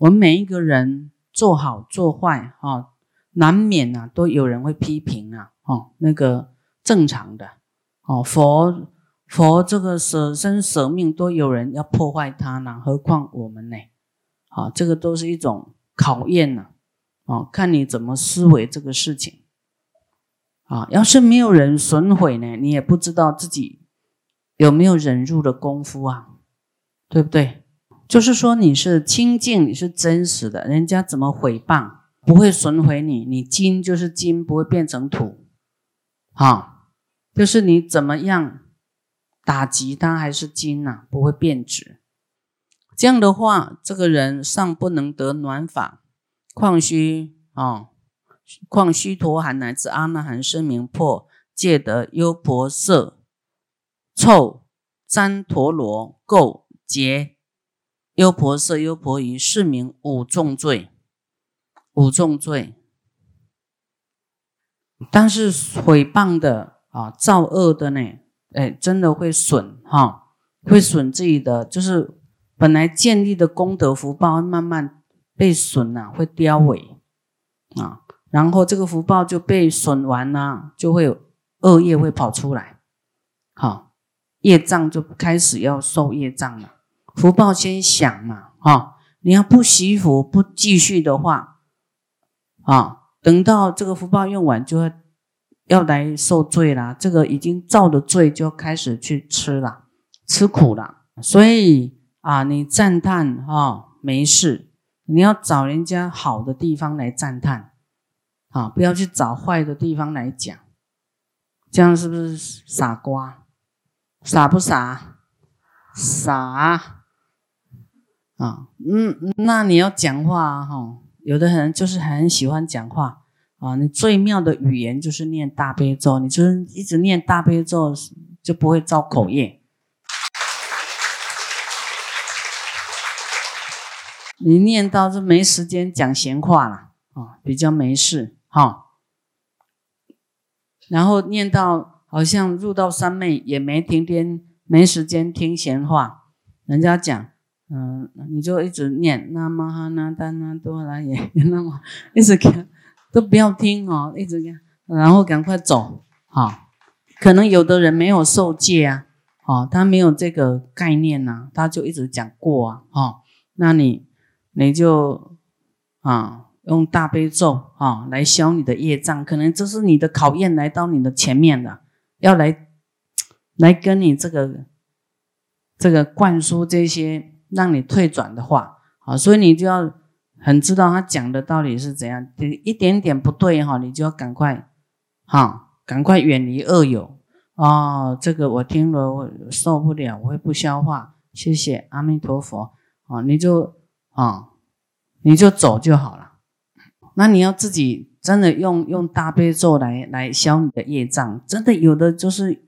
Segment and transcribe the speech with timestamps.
[0.00, 2.94] 我们每一个人做好做坏哈，
[3.32, 7.50] 难免啊都有人会批评啊，哦，那个正常的
[8.04, 8.88] 哦，佛
[9.26, 13.76] 佛这个舍身舍命都有人要破坏他呢，何况我们呢？
[14.48, 16.68] 啊，这个都是一种考验呢，
[17.26, 19.42] 哦，看你怎么思维这个事情。
[20.64, 23.82] 啊，要是没有人损毁呢，你也不知道自己
[24.56, 26.28] 有没有忍辱的功夫啊，
[27.08, 27.64] 对不对？
[28.10, 33.24] 就是说你是清净，你是真实的，人家怎么毁谤不会损毁你？
[33.24, 35.46] 你金就是金，不会变成土。
[36.32, 36.88] 啊，
[37.32, 38.62] 就是你怎么样
[39.44, 42.00] 打击它还是金呐，不会变质。
[42.96, 46.02] 这样的话，这个人尚不能得暖法，
[46.52, 47.90] 况须啊。
[48.68, 53.16] 况须陀含乃至阿那含声名破戒得优婆塞
[54.16, 54.64] 臭
[55.08, 57.36] 旃陀罗垢结
[58.20, 60.90] 优婆塞优婆夷是名五重罪，
[61.94, 62.74] 五重罪。
[65.10, 68.18] 但是毁谤的啊，造恶的呢，
[68.52, 72.20] 哎，真的会损哈，会损自己的，就是
[72.58, 75.02] 本来建立的功德福报慢慢
[75.34, 76.98] 被损呐，会凋萎
[77.80, 78.02] 啊。
[78.28, 81.18] 然后这个福报就被损完了，就会有
[81.60, 82.80] 恶业会跑出来，
[83.54, 83.94] 好，
[84.40, 86.79] 业障就开始要受业障了。
[87.20, 91.58] 福报先享嘛，哈，你要不惜福不继续的话，
[92.62, 94.90] 啊，等到这个福报用完，就要
[95.66, 96.96] 要来受罪啦。
[96.98, 99.84] 这个已经造的罪就要开始去吃了，
[100.26, 101.02] 吃苦了。
[101.20, 104.72] 所以啊，你赞叹啊，没事，
[105.04, 107.72] 你要找人家好的地方来赞叹。
[108.48, 110.56] 啊，不要去找坏的地方来讲，
[111.70, 113.44] 这样是不是傻瓜？
[114.22, 115.18] 傻不傻？
[115.94, 116.99] 傻
[118.40, 118.68] 啊！
[118.78, 123.24] 嗯，那你要讲话哈，有的人就是很喜欢讲话
[123.58, 123.76] 啊。
[123.76, 127.94] 你最妙的语言就是念大悲咒，你就是一直念大悲咒，
[128.42, 129.60] 就不会造口业。
[134.38, 138.38] 你念到就没时间讲闲话了啊，比较没事。
[138.48, 138.96] 好，
[140.88, 146.22] 然后念到好像入到三昧，也没天天，没时间听闲话。
[146.64, 147.30] 人家讲，
[147.70, 151.80] 嗯，你就一直念那嘛哈那达那多拉也那么
[152.14, 152.68] 一直看，
[153.12, 154.60] 都不要听哦，一直看，
[154.98, 156.04] 然后赶快走。
[156.26, 156.68] 好，
[157.20, 159.06] 可能有的人没有受戒啊，
[159.46, 163.14] 哦，他没有这个概念呐，他就一直讲过啊，哦，
[163.54, 164.06] 那你
[164.52, 165.38] 你就
[166.00, 166.46] 啊。
[166.64, 171.80] 用大悲咒啊来消你的业障，可能这是你的考验来到你的前面了，
[172.18, 172.68] 要来
[173.56, 174.66] 来跟你这个
[175.78, 179.92] 这个灌输这些让你退转的话啊，所以你就要
[180.38, 182.26] 很知道他讲的到底是怎样，
[182.64, 184.70] 一点点不对哈，你就要赶快
[185.26, 187.18] 哈，赶快远离恶友
[187.56, 188.16] 哦。
[188.20, 191.16] 这个我听了我受不了，我会不消化。
[191.32, 192.72] 谢谢阿弥陀佛
[193.06, 193.74] 啊，你就
[194.10, 194.48] 啊
[195.22, 196.32] 你就走就好了。
[197.14, 202.64] 那你要自己真的用用大悲咒来来消你的业障，真的有的就是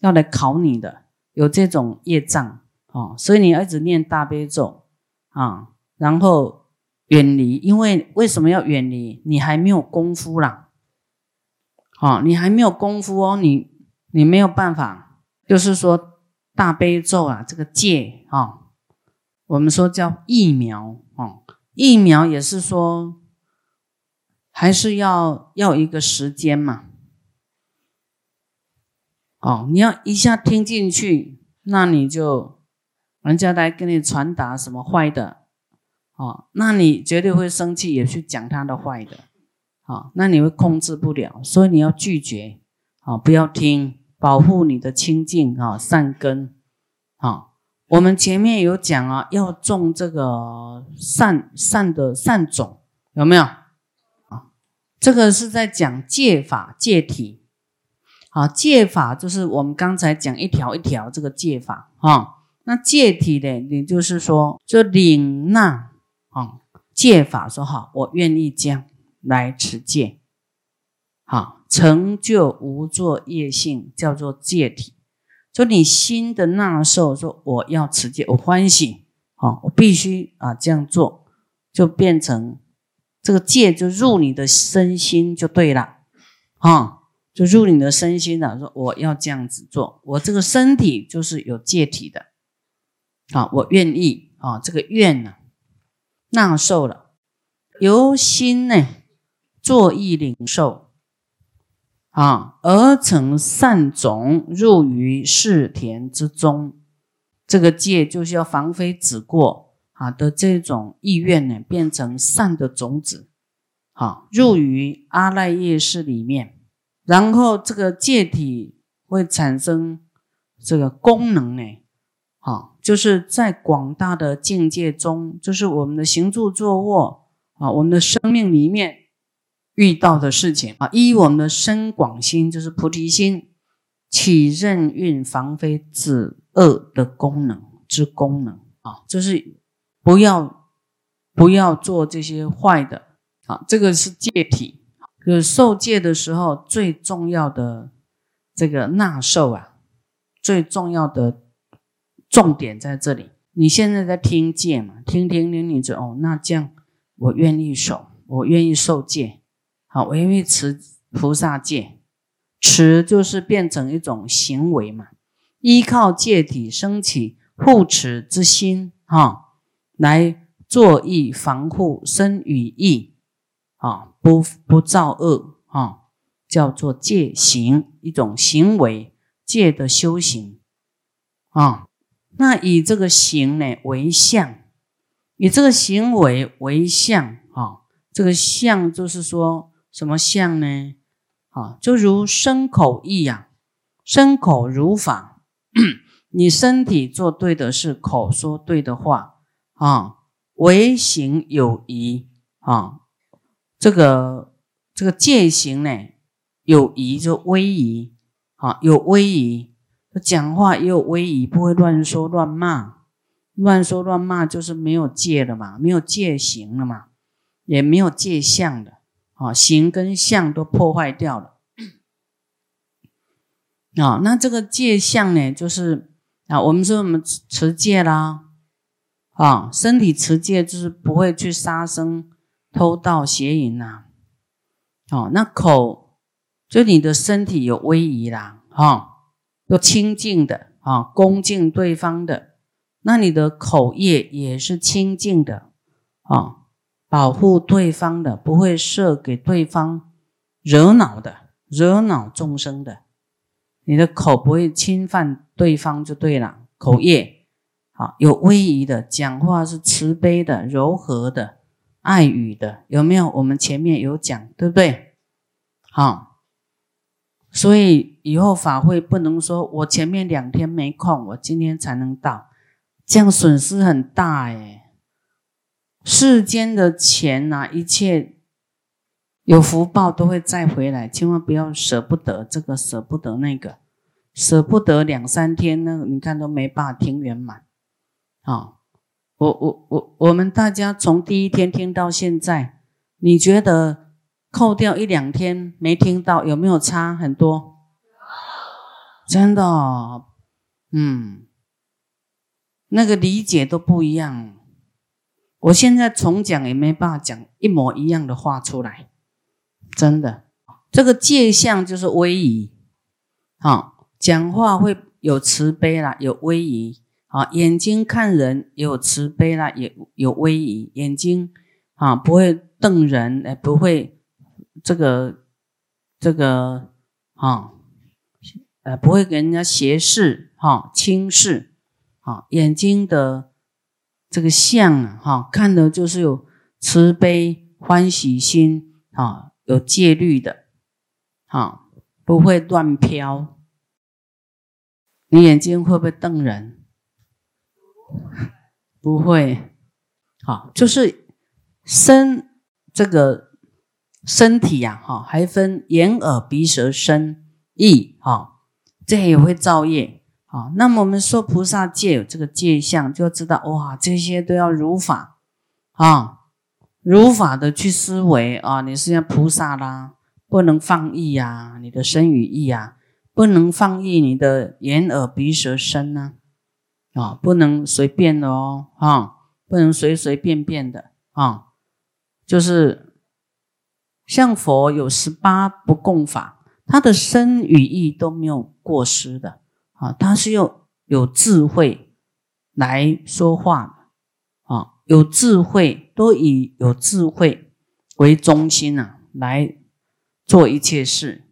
[0.00, 1.02] 要来考你的，
[1.34, 2.60] 有这种业障
[2.92, 4.84] 哦，所以你要一直念大悲咒
[5.30, 6.66] 啊，然后
[7.08, 9.20] 远离，因为为什么要远离？
[9.26, 10.68] 你还没有功夫啦，
[12.00, 13.70] 哦，你还没有功夫哦，你
[14.12, 16.20] 你没有办法，就是说
[16.54, 18.60] 大悲咒啊，这个戒啊，
[19.46, 21.42] 我们说叫疫苗哦，
[21.74, 23.18] 疫苗也是说。
[24.54, 26.84] 还是要要一个时间嘛，
[29.40, 32.61] 哦，你要一下听进去，那你就
[33.22, 35.38] 人家来跟你传达什么坏的，
[36.16, 39.18] 哦，那你绝对会生气，也去讲他的坏的，
[39.82, 42.58] 好，那你会控制不了，所以你要拒绝，
[43.02, 46.54] 啊，不要听，保护你的清净啊，善根，
[47.18, 47.46] 啊，
[47.88, 52.80] 我们前面有讲啊，要种这个善善的善种，
[53.12, 53.42] 有没有？
[53.42, 54.50] 啊
[54.98, 57.44] 这个是在讲戒法戒体，
[58.30, 62.41] 好，戒法就是我们刚才讲一条一条这个戒法啊。
[62.64, 65.92] 那戒体呢，也就是说，就领纳
[66.30, 66.60] 啊
[66.94, 68.84] 戒法，说好，我愿意将
[69.20, 70.20] 来持戒，
[71.24, 74.94] 好，成就无作业性，叫做戒体。
[75.52, 79.04] 就你心的纳受，说我要持戒，我欢喜，
[79.34, 81.26] 好，我必须啊这样做，
[81.72, 82.58] 就变成。
[83.24, 85.98] 这个戒就入你的身心就对了，
[86.58, 86.98] 啊，
[87.32, 88.58] 就入你的身心了。
[88.58, 92.31] 说我要这样子做，我这个身体就是有戒体的，
[93.32, 95.34] 啊，我愿意啊，这个愿呢，
[96.30, 97.10] 纳受了，
[97.80, 98.86] 由心呢
[99.60, 100.90] 作意领受
[102.10, 106.78] 啊，而成善种入于世田之中。
[107.46, 113.28] 这个戒就是要防非止过啊的这种意愿呢，变成善的种子，
[113.92, 116.58] 好入于阿赖耶识里面，
[117.04, 120.00] 然后这个戒体会产生
[120.58, 121.62] 这个功能呢，
[122.44, 128.96] 好就是在广大的境界中，就是我们的行住坐卧啊，我们的生命里面
[129.76, 133.48] 遇到的事情啊，依我们的深广心，就是菩提心，
[134.10, 136.36] 起任运防非止。
[136.54, 139.58] 恶的功能之功能啊，就是
[140.02, 140.68] 不要
[141.32, 143.04] 不要做这些坏的
[143.46, 144.84] 啊，这个是戒体，
[145.24, 147.90] 就是受戒的时候最重要的
[148.54, 149.76] 这个纳受啊，
[150.42, 151.40] 最重要的
[152.32, 153.30] 重点在这里。
[153.52, 156.70] 你现在在听戒嘛，听听听，你就哦，那这样
[157.16, 159.42] 我愿意守，我愿意受戒，
[159.86, 160.80] 好，我愿意持
[161.10, 161.98] 菩萨戒，
[162.58, 165.08] 持就是变成一种行为嘛。
[165.60, 169.58] 依靠戒体升起护持之心，哈，
[169.98, 173.14] 来作意防护身与意，
[173.76, 175.98] 啊，不不造恶，啊，
[176.48, 179.14] 叫做戒行一种行为
[179.44, 180.58] 戒的修行，
[181.50, 181.86] 啊，
[182.38, 184.58] 那以这个行呢为相，
[185.36, 187.82] 以这个行为为相，啊，
[188.12, 190.94] 这个相就是说什么相呢？
[191.50, 193.48] 啊，就如身口意呀，
[194.04, 195.42] 身口如法。
[196.34, 199.34] 你身体做对的事，口说对的话
[199.74, 200.14] 啊，
[200.54, 202.26] 为行有疑
[202.60, 203.00] 啊，
[203.78, 204.54] 这个
[204.94, 205.90] 这个戒行呢
[206.62, 208.14] 有疑就威仪
[208.56, 209.71] 啊，有威仪，
[210.20, 212.96] 讲话也有威仪，不会乱说乱骂，
[213.54, 217.06] 乱说乱骂就是没有戒了嘛，没有戒行了嘛，
[217.64, 218.98] 也没有戒相的
[219.34, 221.58] 啊，行跟相都破坏掉了。
[224.02, 226.10] 啊，那这个戒相呢，就是
[226.48, 228.44] 啊，我们说我们持戒啦，
[229.32, 232.28] 啊，身体持戒就是不会去杀生、
[232.70, 234.04] 偷盗、邪淫呐。
[235.10, 236.18] 哦，那口
[236.68, 239.11] 就你的身体有威仪啦，哈，
[239.72, 242.50] 有清净的啊，恭敬对方的，
[243.00, 245.70] 那你的口业也是清净的
[246.24, 246.66] 啊，
[247.08, 250.12] 保护对方的，不会设给对方
[250.60, 251.36] 惹恼的，
[251.70, 252.98] 惹恼众生的。
[253.84, 257.46] 你的口不会侵犯对方就对了，口业
[257.92, 261.60] 好有威仪的，讲话是慈悲的、柔和的、
[262.02, 263.30] 爱语的，有没有？
[263.30, 265.14] 我们前面有讲，对不对？
[265.90, 266.31] 好，
[267.52, 272.48] 所以以后法会不能说我前面两天没空，我今天才能到，
[273.06, 274.90] 这样损失很大哎。
[276.04, 278.36] 世间的钱呐，一切。
[279.44, 283.78] 有福报都会再回来，千万不要舍不得这个，舍不得那个，
[284.32, 286.04] 舍不得两三天呢？
[286.08, 287.64] 你看都没办法听圆满。
[288.40, 288.82] 好，
[289.36, 292.82] 我我我我们大家从第一天听到现在，
[293.18, 294.11] 你觉得
[294.52, 297.78] 扣掉一两天没听到，有没有差很多？
[299.26, 299.64] 真的，
[300.92, 301.46] 嗯，
[302.88, 304.54] 那个理解都不一样。
[305.60, 309.08] 我现在重讲也没办法讲一模一样的话出来。
[309.96, 310.44] 真的，
[310.90, 312.72] 这个界相就是威仪，
[313.58, 321.52] 好，讲话会有慈悲啦，有威仪，好，眼睛看人有慈悲啦，也有威仪，眼睛
[321.94, 324.20] 啊不会瞪人，哎，不会
[324.82, 325.44] 这个
[326.18, 326.92] 这个
[327.34, 327.72] 啊，
[328.82, 331.74] 呃，不会给人家斜视，哈，轻视，
[332.20, 333.52] 啊，眼睛的
[334.28, 336.46] 这个相啊，哈，看的就是有
[336.80, 339.48] 慈悲欢喜心，啊。
[339.64, 340.64] 有戒律的，
[341.46, 341.88] 好，
[342.24, 343.60] 不会乱飘。
[345.28, 346.84] 你眼睛会不会瞪人？
[349.00, 349.72] 不会。
[350.42, 351.28] 好，就是
[351.84, 352.50] 身
[352.92, 353.51] 这个
[354.24, 358.60] 身体呀，哈，还分眼、耳、鼻、舌、身、意，哈，
[359.06, 360.22] 这也会造业。
[360.46, 365.38] 好，那么我们说菩萨戒有这个戒相，就知道哇，这些都要如法
[365.92, 366.38] 啊。
[367.00, 370.12] 如法的去思维啊，你是要菩萨啦，
[370.46, 372.96] 不能放逸呀，你的身与意啊，
[373.34, 376.34] 不能放逸你的眼耳鼻舌身呢，
[377.14, 379.32] 啊，不能随便的哦，啊，
[379.66, 381.64] 不能随随便便的啊，
[382.46, 383.11] 就是
[384.32, 389.60] 像佛有十八不共法，他的身与意都没有过失的
[389.92, 390.74] 啊，他是用
[391.04, 392.14] 有智慧
[392.72, 394.94] 来说话的啊。
[395.04, 397.74] 有智慧，都以有智慧
[398.16, 399.76] 为中心啊，来
[400.46, 401.44] 做一切事。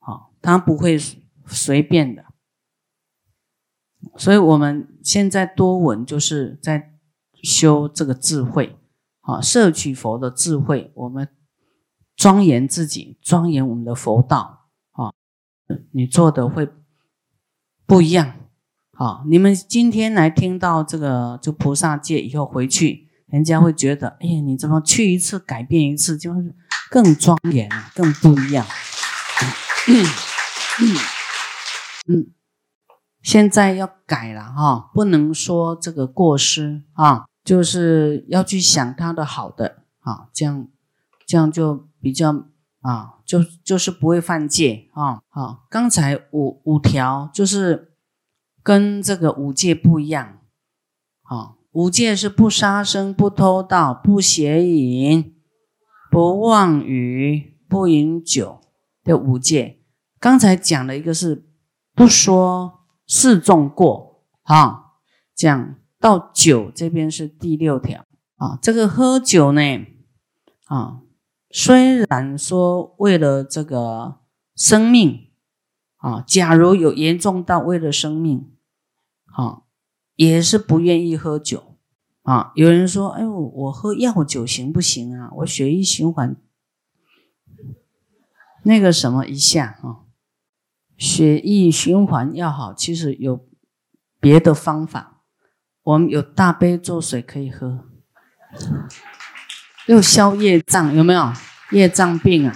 [0.00, 0.98] 啊，他不会
[1.46, 2.24] 随便的。
[4.16, 6.98] 所以我们现在多闻，就是在
[7.44, 8.76] 修这个智慧，
[9.20, 11.28] 啊，摄取佛的智慧，我们
[12.16, 15.12] 庄严自己，庄严我们的佛道，啊，
[15.92, 16.68] 你做的会
[17.86, 18.34] 不一样。
[18.92, 26.54] 好，你们今天来听到这个，就菩萨戒以后回去，人家会觉得，哎呀，你怎么去一次改变一次，就是
[26.90, 28.66] 更庄严，更不一样。
[32.08, 32.32] 嗯，
[33.22, 40.68] 现在要改了哈，不能说这个过失啊，就是要去想他的好的啊，这样
[41.26, 42.30] 这样就比较
[42.80, 45.20] 啊，就就是不会犯戒啊。
[45.28, 47.92] 好，刚才五五条就是。
[48.66, 50.40] 跟这个五戒不一样，
[51.22, 55.36] 好，五戒是不杀生、不偷盗、不邪淫、
[56.10, 58.60] 不妄语、不饮酒
[59.04, 59.84] 的五戒。
[60.18, 61.48] 刚才讲了一个是
[61.94, 64.94] 不说示众过，啊，
[65.32, 68.04] 讲到酒这边是第六条
[68.34, 68.58] 啊。
[68.60, 69.60] 这个喝酒呢，
[70.64, 71.02] 啊，
[71.50, 74.20] 虽然说为了这个
[74.54, 75.28] 生命，
[75.96, 78.52] 啊，假如有严重到为了生命。
[79.36, 79.64] 啊，
[80.14, 81.76] 也是不愿意喝酒
[82.22, 82.52] 啊。
[82.54, 85.30] 有人说：“哎呦，我喝药酒行不行啊？
[85.36, 86.34] 我血液循环
[88.62, 90.08] 那个什么一下啊，
[90.96, 93.46] 血液循环要好，其实有
[94.18, 95.20] 别的方法。
[95.82, 97.84] 我们有大杯做水可以喝，
[99.86, 101.32] 又消业障，有没有
[101.70, 102.54] 业障病啊？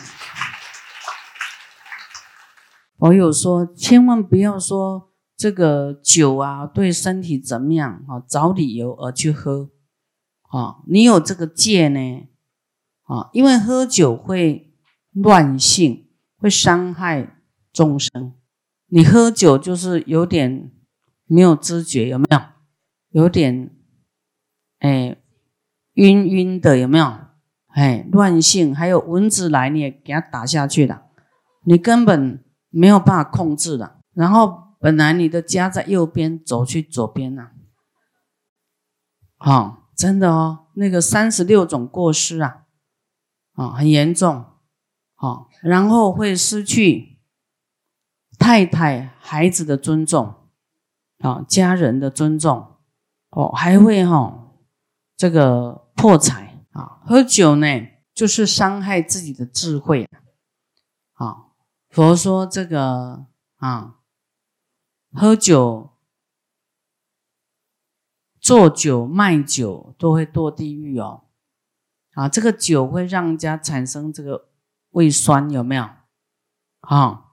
[2.98, 5.08] 我有说，千万不要说。”
[5.40, 8.04] 这个酒啊，对身体怎么样？
[8.06, 9.70] 啊，找理由而去喝，
[10.50, 12.28] 啊，你有这个戒呢，
[13.04, 14.74] 啊，因为喝酒会
[15.12, 17.38] 乱性，会伤害
[17.72, 18.34] 众生。
[18.88, 20.70] 你喝酒就是有点
[21.24, 23.22] 没有知觉，有没有？
[23.22, 23.74] 有点，
[24.80, 25.16] 哎，
[25.94, 27.12] 晕晕的，有没有？
[27.68, 31.02] 哎，乱性，还有蚊子来，你也给它打下去了，
[31.64, 34.70] 你根本没有办法控制了，然后。
[34.82, 37.50] 本来你的家在右边，走去左边呐，
[39.36, 42.62] 好，真的哦，那个三十六种过失啊，
[43.52, 44.42] 啊，很严重，
[45.14, 47.18] 好，然后会失去
[48.38, 50.34] 太太、孩子的尊重，
[51.18, 52.78] 啊，家人的尊重，
[53.32, 54.39] 哦，还会哈，
[55.20, 57.66] 这个破财啊，喝酒呢，
[58.14, 60.08] 就是伤害自己的智慧，
[61.12, 61.48] 啊，
[61.90, 63.96] 佛说这个啊。
[65.12, 65.90] 喝酒、
[68.40, 71.24] 做酒、卖酒都会堕地狱哦。
[72.14, 74.48] 啊，这个酒会让人家产生这个
[74.92, 75.86] 胃酸，有没有？
[76.80, 77.32] 啊，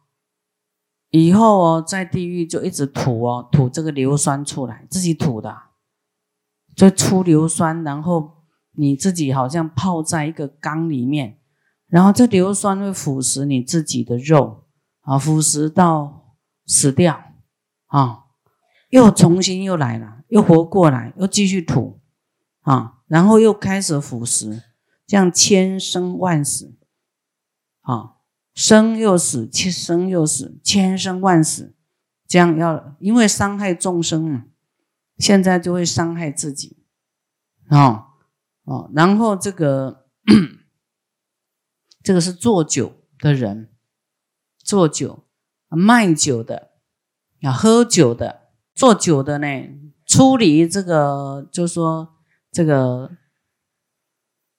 [1.12, 5.56] 以后哦，在地狱就一直吐哦，吐这个硫酸出来，自己吐的，
[6.78, 11.38] 就出硫酸，然后你自己好像泡在一个缸里面，
[11.88, 14.64] 然后这硫酸会腐蚀你自己的肉，
[15.02, 17.24] 啊，腐蚀到死掉。
[17.88, 18.26] 啊，
[18.90, 22.02] 又重新又来了，又活过来，又继续吐，
[22.64, 24.62] 啊，然后又开始腐蚀，
[25.06, 26.76] 这样千生万死，
[27.84, 28.16] 啊，
[28.54, 31.78] 生又死，千生又死，千生万死，
[32.28, 34.44] 这样要因为伤害众生嘛，
[35.18, 36.84] 现在就会伤害自己，
[37.70, 38.08] 啊，
[38.64, 40.06] 哦，然后这个
[42.04, 43.70] 这个是做酒的人，
[44.58, 45.26] 做酒
[45.70, 46.72] 卖酒的。
[47.42, 49.48] 要喝酒的、做酒的呢，
[50.08, 52.16] 出离这个，就说
[52.52, 53.12] 这个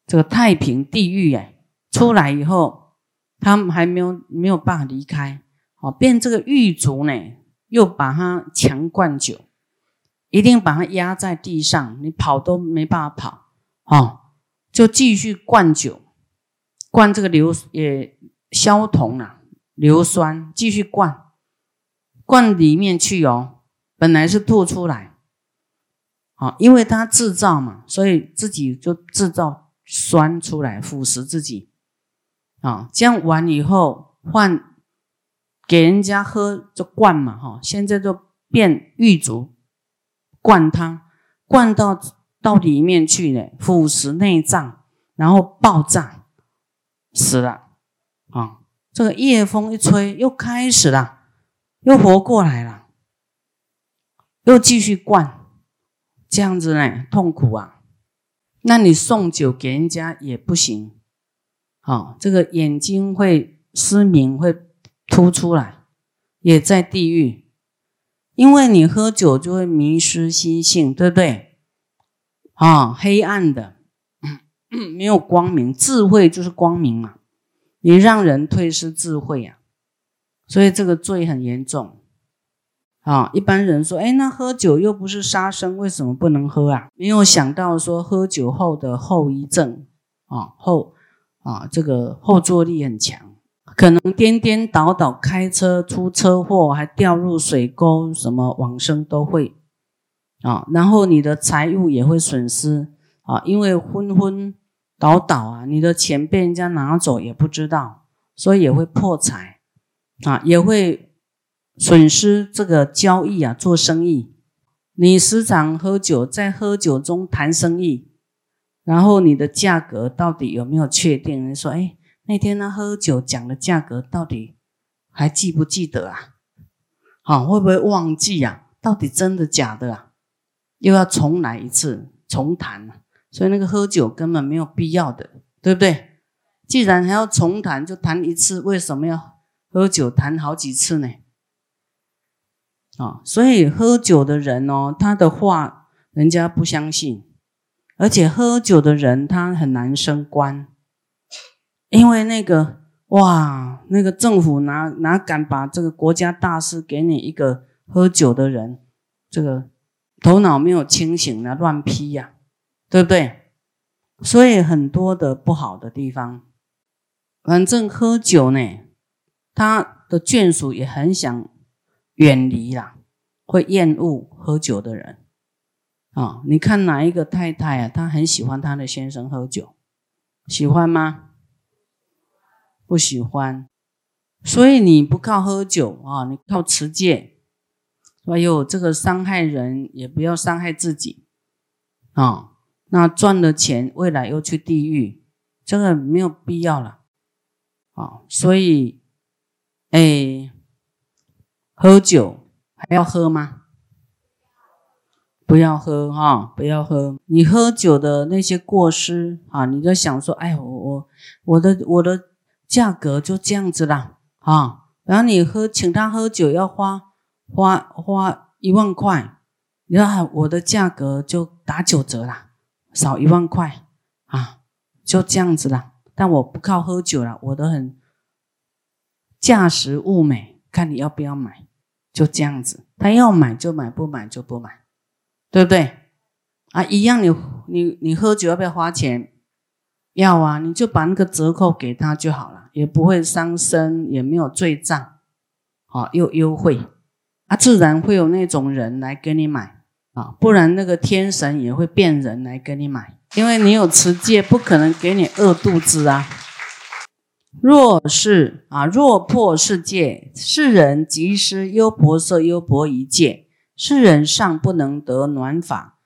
[0.07, 1.59] 这个太平地狱哎，
[1.91, 2.93] 出来以后，
[3.41, 5.43] 他们还没有没有办法离开，
[5.81, 7.13] 哦，变这个狱卒呢，
[7.67, 9.41] 又把他强灌酒，
[10.31, 13.47] 一定把它压在地上，你跑都没办法跑，
[13.85, 14.21] 哦，
[14.71, 16.03] 就继续灌酒，
[16.91, 18.19] 灌这个硫也
[18.51, 19.41] 消酮了，
[19.75, 21.25] 硫酸继续灌。
[22.25, 23.61] 灌里面去哦，
[23.97, 25.17] 本来是吐出来，
[26.35, 31.73] 好，因为它制造嘛，所以自己就制造酸出来腐蚀自己，
[32.61, 34.63] 啊，这样完以后换
[35.67, 38.21] 给人家喝就灌嘛，哈，现在就
[38.51, 39.55] 变狱卒
[40.41, 41.03] 灌汤，
[41.47, 42.01] 灌到
[42.41, 44.85] 到里面去呢，腐蚀内脏，
[45.17, 46.27] 然后爆炸
[47.13, 47.69] 死了，
[48.31, 48.59] 啊，
[48.93, 51.17] 这个夜风一吹又开始了。
[51.83, 52.89] 又活过来了，
[54.43, 55.47] 又继续灌，
[56.29, 57.83] 这样子呢，痛苦啊！
[58.63, 60.99] 那你送酒给人家也不行，
[61.83, 64.61] 啊，这个眼睛会失明，会
[65.07, 65.85] 凸出来，
[66.41, 67.48] 也在地狱，
[68.39, 71.57] 因为你喝酒就会迷失心性，对不对？
[72.55, 73.75] 啊，黑暗的，
[74.97, 77.17] 没有光明，智慧就是光明嘛，
[77.81, 79.59] 你让人退失智慧呀，
[80.47, 81.97] 所以这个罪很严重。
[83.01, 86.87] 啊，一般人说，哎，那喝酒又不是杀生，为什么不能喝啊？
[86.95, 89.85] 没有想到说喝酒后的后遗症
[90.27, 90.95] 啊，后
[91.43, 93.35] 啊，这个后坐力很强，
[93.79, 99.55] 可能颠颠倒倒开车出车祸，还掉入水沟，什么往生都会
[100.43, 100.67] 啊。
[100.73, 102.89] 然后你的财物也会损失
[103.23, 104.53] 啊，因为昏昏
[104.99, 109.61] 倒倒啊，你的钱被人家拿走也不知道，所以也会破财
[110.25, 111.05] 啊，也会。
[111.81, 114.35] 损失这个交易啊，做生意，
[114.97, 118.09] 你时常喝酒，在喝酒中谈生意，
[118.83, 121.49] 然后你的价格到底有没有确定？
[121.49, 121.97] 你说，哎，
[122.29, 124.59] 那天他喝酒讲的价格到底
[125.11, 126.35] 还记不记得啊？
[127.23, 128.67] 好，会不会忘记啊？
[128.83, 130.11] 到底真的假的啊？
[130.81, 136.21] 又要重来一次，重谈所以那个喝酒根本没有必要的，对不对？
[136.69, 139.39] 既然还要重谈，就谈一次，为什么要
[139.71, 141.09] 喝酒谈好几次呢？
[142.99, 147.25] 啊，所以喝酒的人哦，他的话人家不相信，
[147.97, 150.69] 而且喝酒的人他很难升官，
[151.91, 158.81] 因为那个哇，那个政府哪哪敢把这个国家大事给你一个喝酒的人，
[159.31, 159.69] 这个
[160.21, 162.35] 头脑没有清醒的乱批呀，
[162.89, 163.53] 对不对？
[164.23, 166.43] 所以很多的不好的地方，
[167.43, 168.81] 反正喝酒呢，
[169.55, 171.49] 他的眷属也很想。
[172.19, 172.97] 远离啦，
[173.47, 175.19] 会厌恶喝酒的人
[176.15, 176.43] 啊！
[176.45, 177.89] 你看哪一个太太啊？
[177.89, 179.77] 她很喜欢她的先生喝酒，
[180.49, 181.28] 喜欢吗？
[182.89, 183.69] 不喜欢。
[184.43, 187.37] 所以你不靠喝酒啊，你靠持戒。
[188.27, 191.27] 哎呦，这个伤害人也不要伤害自己
[192.15, 192.53] 啊！
[192.87, 195.23] 那赚了钱，未来又去地狱，
[195.65, 197.01] 这个没有必要了
[197.93, 198.23] 啊！
[198.29, 199.03] 所以，
[199.91, 200.51] 哎。
[201.81, 203.63] 喝酒还要喝吗？
[205.47, 207.17] 不要喝哈，不要喝。
[207.27, 211.09] 你喝酒的那些过失啊，你就想说，哎，我我
[211.45, 212.28] 我的我的
[212.69, 214.85] 价格就这样子啦啊。
[215.03, 217.15] 然后你喝，请他喝酒要花
[217.49, 219.39] 花花一万块，
[219.87, 222.51] 你看我的价格就打九折啦，
[222.93, 223.87] 少一万块
[224.27, 224.61] 啊，
[225.03, 225.95] 就这样子啦。
[226.15, 227.99] 但我不靠喝酒了，我都很
[229.41, 231.65] 价实物美，看你要不要买。
[232.11, 234.81] 就这样子，他要买就买，不买就不买，
[235.53, 235.99] 对不对？
[236.73, 237.33] 啊，一样，你
[237.69, 239.33] 你你喝酒要不要花钱？
[240.19, 245.13] 要啊，你就把那个折扣给他就好了，也不会伤身，也没有罪账，
[245.87, 246.81] 好又优惠，
[247.47, 249.83] 啊，自然会有那种人来跟你买
[250.15, 256.27] 啊，不然那个天神也会变人来跟你买，因为你有持戒，不可能给你饿肚子啊。
[257.63, 266.01] 若是啊，若破世界，世人即失优婆塞、优婆夷戒，世人尚不能得暖法，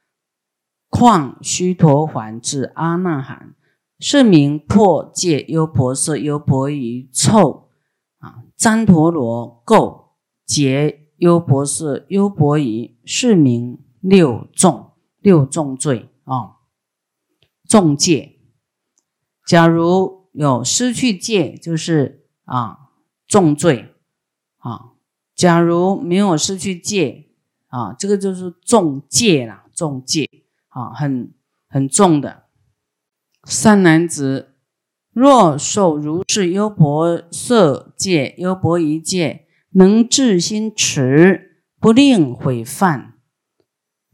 [0.90, 3.54] 况须陀洹至阿那含，
[4.02, 7.70] 是名破戒优婆塞、优婆夷臭
[8.18, 8.42] 啊！
[8.58, 10.06] 旃陀罗垢
[10.44, 16.56] 结优婆塞、优婆夷，是名六重六重罪啊！
[17.68, 18.40] 重戒，
[19.46, 20.20] 假如。
[20.32, 22.88] 有失去戒，就是啊
[23.26, 23.94] 重罪
[24.56, 24.92] 啊。
[25.34, 27.28] 假如没有失去戒
[27.66, 30.26] 啊，这个就是重戒啦，重戒
[30.68, 31.34] 啊，很
[31.68, 32.41] 很重的。
[33.44, 34.54] 善男子，
[35.12, 43.14] 若受如是优婆塞戒、优婆夷戒，能至心持，不令毁犯，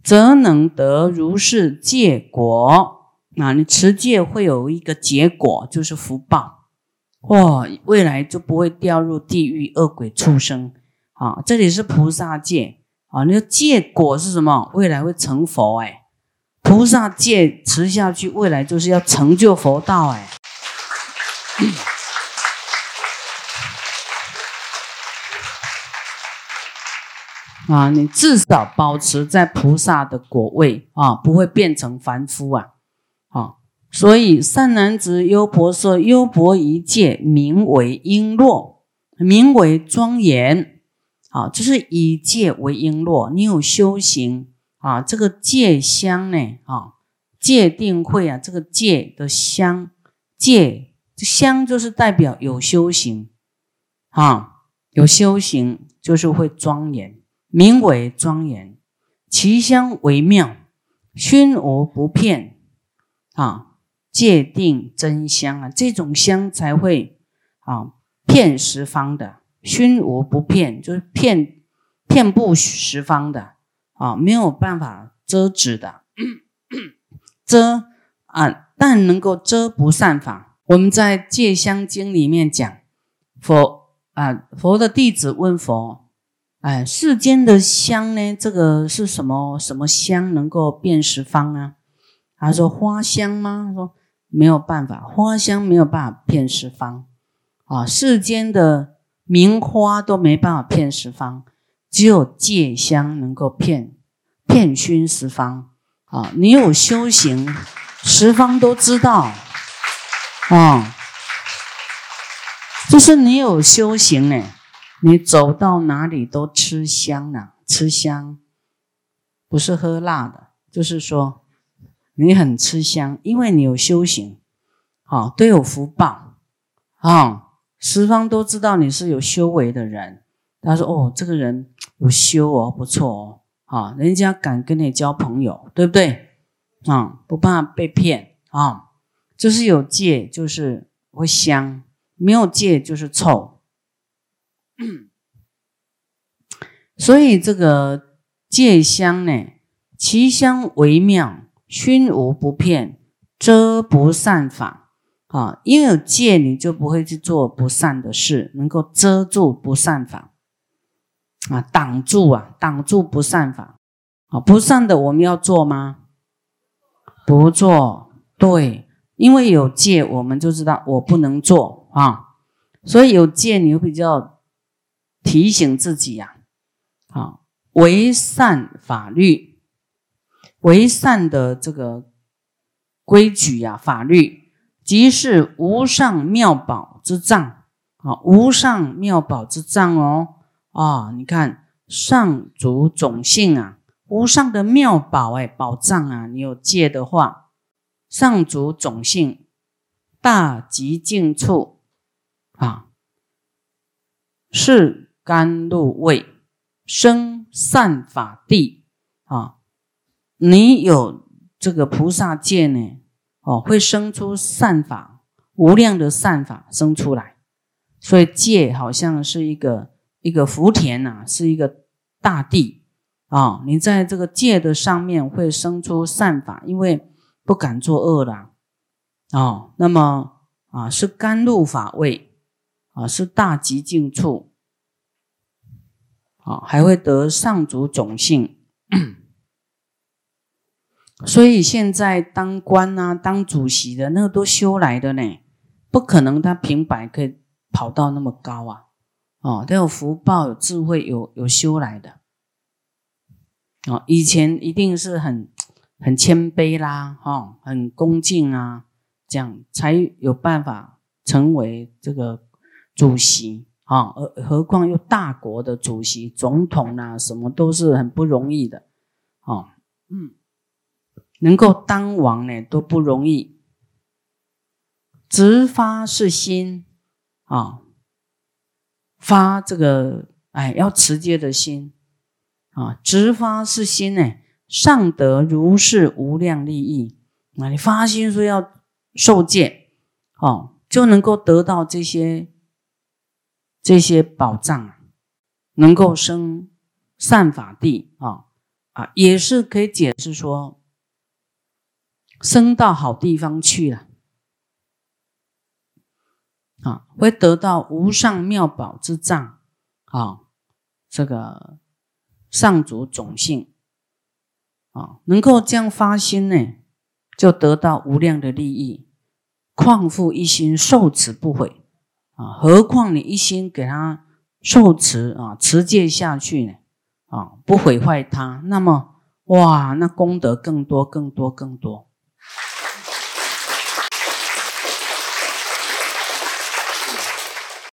[0.02, 2.96] 则能得如是戒果。
[3.36, 6.70] 那你持戒会有一个结果，就是福报，
[7.28, 10.72] 哇，未来就不会掉入地狱、恶鬼、畜生
[11.12, 11.40] 啊！
[11.44, 14.72] 这里是菩萨戒啊，那个戒果是什么？
[14.74, 16.02] 未来会成佛哎，
[16.68, 20.28] 菩萨戒持下去，未来就是要成就佛道哎。
[27.74, 32.66] 啊，你至少保持在菩萨的果位啊，不会变成凡夫啊。
[33.30, 33.54] 啊
[33.90, 38.80] 所以善男子优婆塞、优婆夷戒，名为璎珞，
[39.16, 40.80] 名为庄严。
[41.30, 43.32] 啊，就是以戒为璎珞。
[43.32, 46.94] 你有修行啊，这个戒香呢，啊，
[47.40, 49.90] 戒定慧啊，这个戒的香，
[50.36, 53.30] 戒香就是代表有修行
[54.10, 54.52] 啊，
[54.90, 58.78] 有修行就是会庄严，名为庄严，
[59.28, 60.56] 其香为妙，
[61.14, 62.56] 熏无不骗
[63.34, 63.78] 啊，
[64.12, 67.20] 戒定真香啊，这种香才会
[67.60, 67.94] 啊
[68.26, 71.62] 骗十方的，熏无不骗，就是骗
[72.06, 73.54] 骗不十方的
[73.98, 76.02] 啊，没有办法遮止的。
[77.44, 77.84] 遮
[78.26, 80.58] 啊，但能够遮不善法。
[80.66, 82.78] 我们在《戒香经》里面讲，
[83.40, 86.10] 佛啊，佛的弟子问佛
[86.60, 88.36] ：“哎，世间的香呢？
[88.36, 91.74] 这个是什么什么香能够辨十方啊？”
[92.36, 93.94] 他说：“花香吗？”说
[94.28, 97.06] ：“没有办法，花香没有办法骗十方
[97.64, 97.86] 啊。
[97.86, 101.44] 世间的名花都没办法骗十方，
[101.98, 103.96] 只有戒香能够骗
[104.46, 105.70] 骗熏十方。”
[106.06, 107.52] 啊，你有修行，
[108.04, 109.32] 十方都知道，
[110.48, 110.94] 啊，
[112.88, 114.44] 就是你有修行呢，
[115.02, 118.38] 你走到哪里都吃香呢，吃香，
[119.48, 121.44] 不是喝辣的，就是说
[122.14, 124.38] 你很吃香，因为你有修行，
[125.02, 126.36] 啊，都有福报，
[127.00, 127.48] 啊，
[127.80, 130.22] 十方都知道你是有修为的人，
[130.62, 133.40] 他说哦，这个人有修哦，不错哦。
[133.64, 136.28] 啊，人家敢跟你交朋友，对不对？
[136.86, 138.84] 啊，不怕被骗啊。
[139.36, 141.82] 就是有戒，就是会香；
[142.14, 143.60] 没有戒，就是臭。
[146.96, 148.16] 所以这个
[148.48, 149.46] 戒香呢，
[149.96, 152.98] 其香微妙，熏无不骗，
[153.38, 154.92] 遮不善法。
[155.28, 160.27] 啊，因为有戒，你就不会去做不善的事，能够遮住不善法。
[161.50, 163.76] 啊，挡住啊，挡住不善法，
[164.28, 165.98] 啊，不善的我们要做吗？
[167.26, 172.36] 不做，对，因为有戒，我们就知道我不能做啊，
[172.84, 174.40] 所以有戒，你会比较
[175.22, 176.36] 提醒自己呀，
[177.08, 177.40] 啊，
[177.72, 179.60] 为善法律，
[180.60, 182.04] 为善的这个
[183.04, 187.42] 规矩呀，法律即是无上妙宝之藏
[187.98, 190.34] 啊，无上妙宝之藏哦。
[190.72, 196.26] 啊，你看上足种性啊，无上的妙宝哎，宝藏啊！
[196.26, 197.50] 你有戒的话，
[198.08, 199.46] 上足种性，
[200.20, 201.80] 大极静处
[202.52, 202.88] 啊，
[204.50, 206.26] 是甘露味，
[206.84, 208.84] 生善法地
[209.24, 209.56] 啊！
[210.36, 211.28] 你有
[211.58, 213.00] 这个菩萨戒呢，
[213.40, 215.22] 哦，会生出善法，
[215.54, 217.36] 无量的善法生出来，
[217.98, 219.90] 所以戒好像是一个。
[220.28, 221.84] 一个福田呐，是一个
[222.20, 222.84] 大地
[223.28, 223.62] 啊！
[223.66, 227.10] 你在这个戒的上面会生出善法，因为
[227.44, 228.50] 不敢作恶了
[229.32, 229.74] 哦。
[229.78, 232.36] 那么啊，是甘露法味
[232.92, 234.52] 啊，是大极净处
[236.44, 238.58] 啊，还会得上足种性。
[241.26, 245.22] 所以现在当官啊、当主席的那个都修来的呢，
[245.90, 247.40] 不可能他平白可以
[247.72, 248.84] 跑到那么高啊。
[249.40, 252.18] 哦，都有福报、有智慧、有有修来的。
[253.88, 255.48] 哦，以前一定是很
[256.00, 258.86] 很谦卑啦，哈，很恭敬啊，
[259.28, 262.42] 这样才有办法成为这个
[262.94, 264.12] 主席啊。
[264.16, 268.88] 而何况又大国的主席、总统啊，什么都是很不容易的。
[269.44, 269.68] 哦，
[270.10, 270.34] 嗯，
[271.38, 273.60] 能够当王呢都不容易，
[275.28, 276.84] 直发是心
[277.44, 277.82] 啊。
[279.18, 281.92] 发这个哎，要持戒的心
[282.70, 284.34] 啊，直发是心呢，
[284.66, 287.18] 上得如是无量利益
[287.56, 287.68] 啊！
[287.68, 288.72] 你发心说要
[289.14, 289.90] 受戒
[290.40, 292.48] 哦，就能够得到这些
[293.82, 294.94] 这些宝藏，
[295.74, 296.68] 能够生
[297.18, 298.46] 善法地啊
[298.92, 300.80] 啊，也是可以解释说，
[302.40, 304.07] 生到好地方去了。
[306.82, 309.58] 啊，会得到无上妙宝之藏，
[310.06, 310.40] 啊，
[311.08, 311.78] 这个
[312.50, 313.68] 上足种性，
[314.92, 316.74] 啊，能够这样发心呢，
[317.36, 319.08] 就得到无量的利益，
[319.74, 321.84] 况复一心受持不毁，
[322.34, 324.24] 啊，何况你一心给他
[324.60, 326.74] 受持啊，持戒下去呢，
[327.26, 332.07] 啊，不毁坏他，那么哇，那功德更多更多更多。